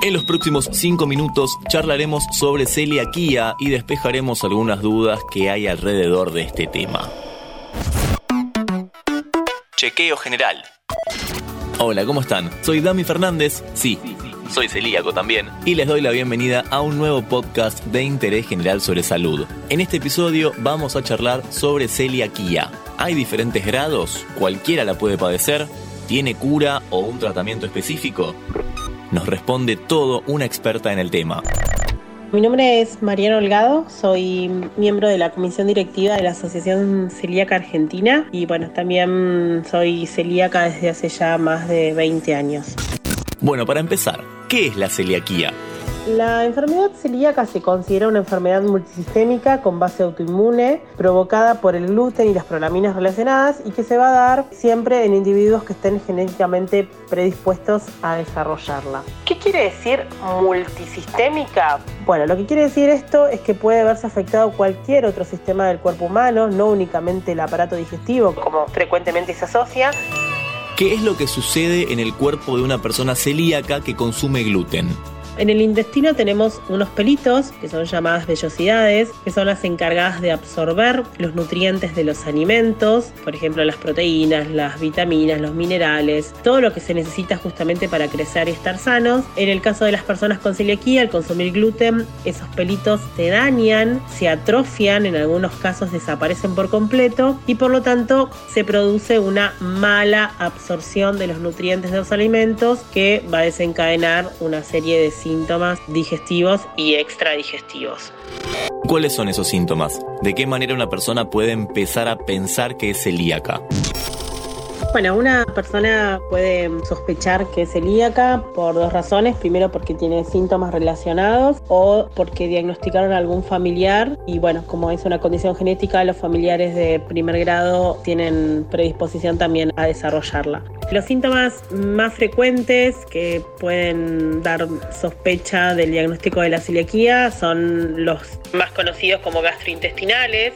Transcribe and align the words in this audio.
En 0.00 0.12
los 0.12 0.22
próximos 0.22 0.68
5 0.72 1.06
minutos 1.08 1.58
charlaremos 1.68 2.22
sobre 2.32 2.66
celiaquía 2.66 3.56
y 3.58 3.70
despejaremos 3.70 4.44
algunas 4.44 4.80
dudas 4.80 5.18
que 5.28 5.50
hay 5.50 5.66
alrededor 5.66 6.30
de 6.30 6.42
este 6.42 6.68
tema. 6.68 7.10
Chequeo 9.76 10.16
general. 10.16 10.62
Hola, 11.80 12.04
¿cómo 12.04 12.20
están? 12.20 12.48
Soy 12.62 12.80
Dami 12.80 13.02
Fernández, 13.02 13.64
sí, 13.74 13.98
soy 14.50 14.68
celíaco 14.68 15.12
también, 15.12 15.48
y 15.64 15.74
les 15.74 15.88
doy 15.88 16.00
la 16.00 16.10
bienvenida 16.10 16.64
a 16.70 16.80
un 16.80 16.96
nuevo 16.96 17.22
podcast 17.22 17.84
de 17.86 18.02
interés 18.04 18.46
general 18.46 18.80
sobre 18.80 19.02
salud. 19.02 19.46
En 19.68 19.80
este 19.80 19.96
episodio 19.96 20.52
vamos 20.58 20.94
a 20.94 21.02
charlar 21.02 21.42
sobre 21.50 21.88
celiaquía. 21.88 22.70
¿Hay 22.98 23.14
diferentes 23.14 23.66
grados? 23.66 24.24
¿Cualquiera 24.38 24.84
la 24.84 24.96
puede 24.96 25.18
padecer? 25.18 25.66
¿Tiene 26.06 26.36
cura 26.36 26.82
o 26.90 27.00
un 27.00 27.18
tratamiento 27.18 27.66
específico? 27.66 28.34
Nos 29.10 29.26
responde 29.26 29.76
todo 29.76 30.22
una 30.26 30.44
experta 30.44 30.92
en 30.92 30.98
el 30.98 31.10
tema. 31.10 31.42
Mi 32.30 32.42
nombre 32.42 32.82
es 32.82 33.02
Mariano 33.02 33.38
Holgado, 33.38 33.88
soy 33.88 34.50
miembro 34.76 35.08
de 35.08 35.16
la 35.16 35.30
comisión 35.30 35.66
directiva 35.66 36.14
de 36.14 36.22
la 36.22 36.32
Asociación 36.32 37.10
Celíaca 37.10 37.56
Argentina 37.56 38.28
y 38.32 38.44
bueno, 38.44 38.70
también 38.70 39.62
soy 39.70 40.06
celíaca 40.06 40.64
desde 40.64 40.90
hace 40.90 41.08
ya 41.08 41.38
más 41.38 41.68
de 41.68 41.94
20 41.94 42.34
años. 42.34 42.74
Bueno, 43.40 43.64
para 43.64 43.80
empezar, 43.80 44.20
¿qué 44.50 44.66
es 44.66 44.76
la 44.76 44.90
celiaquía? 44.90 45.54
La 46.06 46.44
enfermedad 46.44 46.90
celíaca 46.92 47.44
se 47.44 47.60
considera 47.60 48.08
una 48.08 48.20
enfermedad 48.20 48.62
multisistémica 48.62 49.60
con 49.60 49.78
base 49.78 50.02
autoinmune 50.02 50.80
provocada 50.96 51.60
por 51.60 51.74
el 51.76 51.88
gluten 51.88 52.28
y 52.28 52.34
las 52.34 52.44
prolaminas 52.44 52.96
relacionadas 52.96 53.60
y 53.64 53.72
que 53.72 53.82
se 53.82 53.98
va 53.98 54.08
a 54.08 54.12
dar 54.12 54.46
siempre 54.50 55.04
en 55.04 55.14
individuos 55.14 55.64
que 55.64 55.74
estén 55.74 56.00
genéticamente 56.00 56.88
predispuestos 57.10 57.82
a 58.00 58.16
desarrollarla. 58.16 59.02
¿Qué 59.26 59.36
quiere 59.36 59.64
decir 59.64 60.06
multisistémica? 60.40 61.80
Bueno, 62.06 62.24
lo 62.24 62.36
que 62.38 62.46
quiere 62.46 62.62
decir 62.62 62.88
esto 62.88 63.26
es 63.26 63.40
que 63.40 63.52
puede 63.52 63.84
verse 63.84 64.06
afectado 64.06 64.52
cualquier 64.52 65.04
otro 65.04 65.24
sistema 65.24 65.68
del 65.68 65.78
cuerpo 65.78 66.06
humano, 66.06 66.48
no 66.48 66.68
únicamente 66.68 67.32
el 67.32 67.40
aparato 67.40 67.76
digestivo, 67.76 68.34
como 68.34 68.66
frecuentemente 68.68 69.34
se 69.34 69.44
asocia. 69.44 69.90
¿Qué 70.78 70.94
es 70.94 71.02
lo 71.02 71.16
que 71.16 71.26
sucede 71.26 71.92
en 71.92 71.98
el 71.98 72.14
cuerpo 72.14 72.56
de 72.56 72.62
una 72.62 72.80
persona 72.80 73.14
celíaca 73.14 73.82
que 73.82 73.94
consume 73.94 74.44
gluten? 74.44 74.88
En 75.38 75.50
el 75.50 75.60
intestino 75.60 76.14
tenemos 76.14 76.60
unos 76.68 76.88
pelitos, 76.88 77.52
que 77.60 77.68
son 77.68 77.84
llamadas 77.84 78.26
vellosidades, 78.26 79.10
que 79.22 79.30
son 79.30 79.46
las 79.46 79.62
encargadas 79.62 80.20
de 80.20 80.32
absorber 80.32 81.04
los 81.18 81.36
nutrientes 81.36 81.94
de 81.94 82.02
los 82.02 82.26
alimentos, 82.26 83.12
por 83.22 83.36
ejemplo 83.36 83.64
las 83.64 83.76
proteínas, 83.76 84.50
las 84.50 84.80
vitaminas, 84.80 85.40
los 85.40 85.54
minerales, 85.54 86.34
todo 86.42 86.60
lo 86.60 86.74
que 86.74 86.80
se 86.80 86.92
necesita 86.92 87.36
justamente 87.36 87.88
para 87.88 88.08
crecer 88.08 88.48
y 88.48 88.50
estar 88.50 88.78
sanos. 88.78 89.24
En 89.36 89.48
el 89.48 89.60
caso 89.62 89.84
de 89.84 89.92
las 89.92 90.02
personas 90.02 90.40
con 90.40 90.56
celiaquía, 90.56 91.02
al 91.02 91.08
consumir 91.08 91.52
gluten, 91.52 92.04
esos 92.24 92.48
pelitos 92.48 93.00
se 93.14 93.28
dañan, 93.28 94.02
se 94.08 94.28
atrofian, 94.28 95.06
en 95.06 95.14
algunos 95.14 95.52
casos 95.52 95.92
desaparecen 95.92 96.56
por 96.56 96.68
completo 96.68 97.38
y 97.46 97.54
por 97.54 97.70
lo 97.70 97.82
tanto 97.82 98.28
se 98.52 98.64
produce 98.64 99.20
una 99.20 99.54
mala 99.60 100.32
absorción 100.40 101.16
de 101.16 101.28
los 101.28 101.38
nutrientes 101.38 101.92
de 101.92 101.98
los 101.98 102.10
alimentos 102.10 102.80
que 102.92 103.24
va 103.32 103.38
a 103.38 103.42
desencadenar 103.42 104.30
una 104.40 104.64
serie 104.64 104.98
de 104.98 105.12
síntomas 105.28 105.78
digestivos 105.88 106.62
y 106.76 106.94
extradigestivos. 106.94 108.12
¿Cuáles 108.86 109.14
son 109.14 109.28
esos 109.28 109.46
síntomas? 109.46 110.00
¿De 110.22 110.34
qué 110.34 110.46
manera 110.46 110.72
una 110.72 110.88
persona 110.88 111.28
puede 111.28 111.52
empezar 111.52 112.08
a 112.08 112.16
pensar 112.16 112.78
que 112.78 112.90
es 112.90 113.02
celíaca? 113.02 113.60
Bueno, 114.92 115.16
una 115.16 115.44
persona 115.44 116.18
puede 116.30 116.70
sospechar 116.88 117.46
que 117.50 117.62
es 117.62 117.72
celíaca 117.72 118.42
por 118.54 118.74
dos 118.74 118.90
razones. 118.90 119.36
Primero 119.36 119.70
porque 119.70 119.92
tiene 119.94 120.24
síntomas 120.24 120.72
relacionados 120.72 121.58
o 121.68 122.08
porque 122.14 122.48
diagnosticaron 122.48 123.12
a 123.12 123.18
algún 123.18 123.44
familiar 123.44 124.18
y 124.26 124.38
bueno, 124.38 124.64
como 124.66 124.90
es 124.90 125.04
una 125.04 125.20
condición 125.20 125.54
genética, 125.54 126.02
los 126.04 126.16
familiares 126.16 126.74
de 126.74 127.00
primer 127.00 127.38
grado 127.40 128.00
tienen 128.02 128.66
predisposición 128.70 129.36
también 129.36 129.72
a 129.76 129.86
desarrollarla. 129.86 130.62
Los 130.90 131.04
síntomas 131.04 131.62
más 131.70 132.14
frecuentes 132.14 132.96
que 133.10 133.44
pueden 133.60 134.42
dar 134.42 134.66
sospecha 134.90 135.74
del 135.74 135.90
diagnóstico 135.90 136.40
de 136.40 136.48
la 136.48 136.60
celiaquía 136.60 137.30
son 137.30 138.06
los 138.06 138.22
más 138.54 138.72
conocidos 138.72 139.20
como 139.20 139.42
gastrointestinales, 139.42 140.54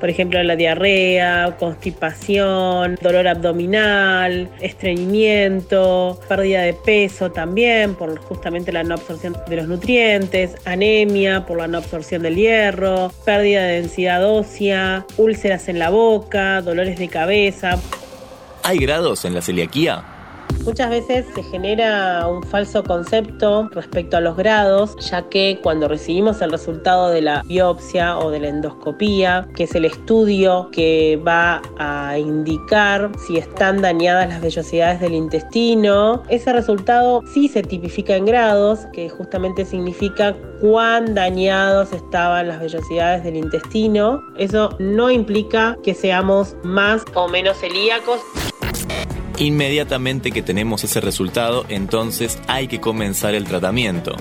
por 0.00 0.08
ejemplo, 0.08 0.42
la 0.42 0.56
diarrea, 0.56 1.56
constipación, 1.58 2.98
dolor 3.00 3.28
abdominal, 3.28 4.48
estreñimiento, 4.60 6.18
pérdida 6.28 6.62
de 6.62 6.72
peso 6.72 7.30
también 7.30 7.94
por 7.94 8.18
justamente 8.18 8.72
la 8.72 8.82
no 8.82 8.94
absorción 8.94 9.36
de 9.48 9.56
los 9.56 9.68
nutrientes, 9.68 10.56
anemia 10.64 11.44
por 11.46 11.58
la 11.58 11.68
no 11.68 11.78
absorción 11.78 12.22
del 12.22 12.36
hierro, 12.36 13.12
pérdida 13.24 13.64
de 13.64 13.80
densidad 13.80 14.24
ósea, 14.24 15.06
úlceras 15.18 15.68
en 15.68 15.78
la 15.78 15.90
boca, 15.90 16.62
dolores 16.62 16.98
de 16.98 17.08
cabeza. 17.08 17.78
¿Hay 18.62 18.78
grados 18.78 19.24
en 19.24 19.34
la 19.34 19.42
celiaquía? 19.42 20.19
Muchas 20.64 20.90
veces 20.90 21.26
se 21.34 21.42
genera 21.42 22.26
un 22.26 22.42
falso 22.42 22.84
concepto 22.84 23.68
respecto 23.72 24.16
a 24.18 24.20
los 24.20 24.36
grados, 24.36 24.94
ya 25.10 25.28
que 25.28 25.58
cuando 25.62 25.88
recibimos 25.88 26.42
el 26.42 26.50
resultado 26.50 27.08
de 27.08 27.22
la 27.22 27.42
biopsia 27.46 28.18
o 28.18 28.30
de 28.30 28.40
la 28.40 28.48
endoscopía, 28.48 29.48
que 29.56 29.64
es 29.64 29.74
el 29.74 29.86
estudio 29.86 30.68
que 30.70 31.20
va 31.26 31.62
a 31.78 32.18
indicar 32.18 33.10
si 33.26 33.38
están 33.38 33.80
dañadas 33.80 34.28
las 34.28 34.42
vellosidades 34.42 35.00
del 35.00 35.14
intestino, 35.14 36.22
ese 36.28 36.52
resultado 36.52 37.22
sí 37.32 37.48
se 37.48 37.62
tipifica 37.62 38.16
en 38.16 38.26
grados, 38.26 38.80
que 38.92 39.08
justamente 39.08 39.64
significa 39.64 40.36
cuán 40.60 41.14
dañados 41.14 41.92
estaban 41.92 42.48
las 42.48 42.60
vellosidades 42.60 43.24
del 43.24 43.36
intestino. 43.36 44.20
Eso 44.36 44.76
no 44.78 45.10
implica 45.10 45.76
que 45.82 45.94
seamos 45.94 46.54
más 46.62 47.02
o 47.14 47.28
menos 47.28 47.58
celíacos. 47.58 48.20
Inmediatamente 49.40 50.32
que 50.32 50.42
tenemos 50.42 50.84
ese 50.84 51.00
resultado, 51.00 51.64
entonces 51.70 52.38
hay 52.46 52.68
que 52.68 52.78
comenzar 52.78 53.34
el 53.34 53.44
tratamiento. 53.44 54.14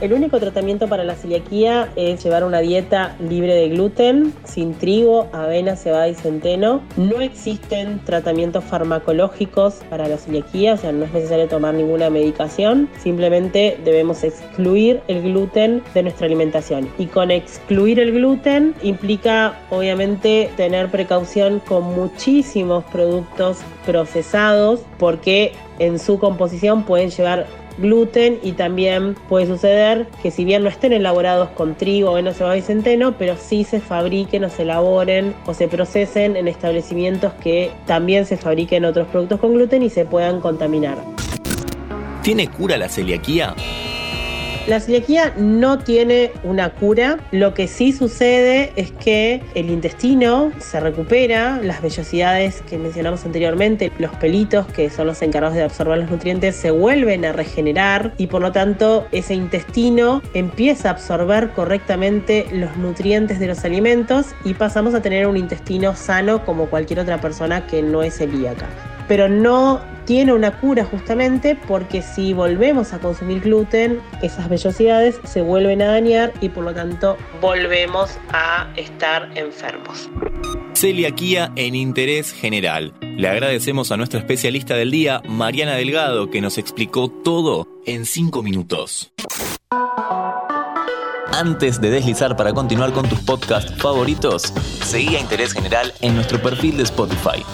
El 0.00 0.12
único 0.12 0.38
tratamiento 0.38 0.86
para 0.86 1.02
la 1.02 1.16
celiaquía 1.16 1.88
es 1.96 2.22
llevar 2.22 2.44
una 2.44 2.60
dieta 2.60 3.16
libre 3.18 3.52
de 3.52 3.68
gluten, 3.68 4.32
sin 4.44 4.74
trigo, 4.74 5.26
avena, 5.32 5.74
cebada 5.74 6.06
y 6.08 6.14
centeno. 6.14 6.82
No 6.96 7.20
existen 7.20 7.98
tratamientos 8.04 8.62
farmacológicos 8.62 9.80
para 9.90 10.06
la 10.06 10.16
celiaquía, 10.16 10.74
o 10.74 10.76
sea, 10.76 10.92
no 10.92 11.04
es 11.04 11.12
necesario 11.12 11.48
tomar 11.48 11.74
ninguna 11.74 12.10
medicación. 12.10 12.88
Simplemente 13.02 13.76
debemos 13.84 14.22
excluir 14.22 15.00
el 15.08 15.20
gluten 15.22 15.82
de 15.94 16.04
nuestra 16.04 16.26
alimentación. 16.26 16.88
Y 16.96 17.06
con 17.06 17.32
excluir 17.32 17.98
el 17.98 18.12
gluten 18.12 18.76
implica, 18.84 19.58
obviamente, 19.68 20.48
tener 20.56 20.92
precaución 20.92 21.58
con 21.58 21.82
muchísimos 21.96 22.84
productos 22.84 23.58
procesados 23.84 24.78
porque 24.96 25.54
en 25.80 25.98
su 25.98 26.20
composición 26.20 26.84
pueden 26.84 27.10
llevar 27.10 27.46
gluten 27.78 28.38
y 28.42 28.52
también 28.52 29.14
puede 29.28 29.46
suceder 29.46 30.06
que 30.22 30.30
si 30.30 30.44
bien 30.44 30.62
no 30.62 30.68
estén 30.68 30.92
elaborados 30.92 31.48
con 31.50 31.74
trigo, 31.74 32.10
avena, 32.10 32.34
cebada 32.34 32.56
y 32.56 32.62
centeno, 32.62 33.16
pero 33.16 33.36
sí 33.36 33.64
se 33.64 33.80
fabriquen 33.80 34.44
o 34.44 34.50
se 34.50 34.62
elaboren 34.62 35.34
o 35.46 35.54
se 35.54 35.68
procesen 35.68 36.36
en 36.36 36.48
establecimientos 36.48 37.32
que 37.34 37.70
también 37.86 38.26
se 38.26 38.36
fabriquen 38.36 38.84
otros 38.84 39.08
productos 39.08 39.40
con 39.40 39.54
gluten 39.54 39.82
y 39.82 39.90
se 39.90 40.04
puedan 40.04 40.40
contaminar. 40.40 40.98
¿Tiene 42.22 42.48
cura 42.48 42.76
la 42.76 42.88
celiaquía? 42.88 43.54
La 44.68 44.80
celiaquía 44.80 45.32
no 45.38 45.78
tiene 45.78 46.30
una 46.44 46.68
cura. 46.68 47.16
Lo 47.30 47.54
que 47.54 47.66
sí 47.66 47.90
sucede 47.90 48.70
es 48.76 48.92
que 48.92 49.42
el 49.54 49.70
intestino 49.70 50.52
se 50.58 50.78
recupera, 50.78 51.58
las 51.62 51.80
vellosidades 51.80 52.60
que 52.68 52.76
mencionamos 52.76 53.24
anteriormente, 53.24 53.90
los 53.98 54.14
pelitos 54.16 54.66
que 54.66 54.90
son 54.90 55.06
los 55.06 55.22
encargados 55.22 55.56
de 55.56 55.62
absorber 55.62 55.96
los 55.96 56.10
nutrientes 56.10 56.54
se 56.54 56.70
vuelven 56.70 57.24
a 57.24 57.32
regenerar 57.32 58.12
y 58.18 58.26
por 58.26 58.42
lo 58.42 58.52
tanto 58.52 59.08
ese 59.10 59.32
intestino 59.32 60.20
empieza 60.34 60.88
a 60.88 60.92
absorber 60.92 61.48
correctamente 61.52 62.46
los 62.52 62.76
nutrientes 62.76 63.40
de 63.40 63.46
los 63.46 63.64
alimentos 63.64 64.34
y 64.44 64.52
pasamos 64.52 64.92
a 64.92 65.00
tener 65.00 65.26
un 65.28 65.38
intestino 65.38 65.96
sano 65.96 66.44
como 66.44 66.66
cualquier 66.66 67.00
otra 67.00 67.22
persona 67.22 67.66
que 67.66 67.80
no 67.82 68.02
es 68.02 68.18
celíaca. 68.18 68.68
Pero 69.08 69.28
no 69.28 69.80
tiene 70.04 70.32
una 70.32 70.58
cura 70.60 70.84
justamente 70.84 71.54
porque 71.54 72.02
si 72.02 72.32
volvemos 72.32 72.92
a 72.92 72.98
consumir 72.98 73.40
gluten, 73.40 74.00
esas 74.22 74.48
vellosidades 74.48 75.20
se 75.24 75.42
vuelven 75.42 75.82
a 75.82 75.88
dañar 75.88 76.32
y 76.40 76.48
por 76.48 76.64
lo 76.64 76.72
tanto 76.72 77.16
volvemos 77.40 78.18
a 78.30 78.70
estar 78.76 79.30
enfermos. 79.34 80.08
Celiaquía 80.74 81.52
en 81.56 81.74
interés 81.74 82.32
general. 82.32 82.94
Le 83.00 83.28
agradecemos 83.28 83.90
a 83.90 83.96
nuestra 83.96 84.20
especialista 84.20 84.76
del 84.76 84.90
día, 84.90 85.20
Mariana 85.28 85.74
Delgado, 85.74 86.30
que 86.30 86.40
nos 86.40 86.56
explicó 86.56 87.08
todo 87.10 87.66
en 87.84 88.06
5 88.06 88.42
minutos. 88.42 89.12
Antes 91.32 91.80
de 91.80 91.90
deslizar 91.90 92.36
para 92.36 92.52
continuar 92.52 92.92
con 92.92 93.08
tus 93.08 93.20
podcasts 93.20 93.74
favoritos, 93.76 94.54
seguí 94.82 95.16
a 95.16 95.20
Interés 95.20 95.52
General 95.52 95.92
en 96.00 96.14
nuestro 96.14 96.40
perfil 96.40 96.76
de 96.76 96.84
Spotify. 96.84 97.44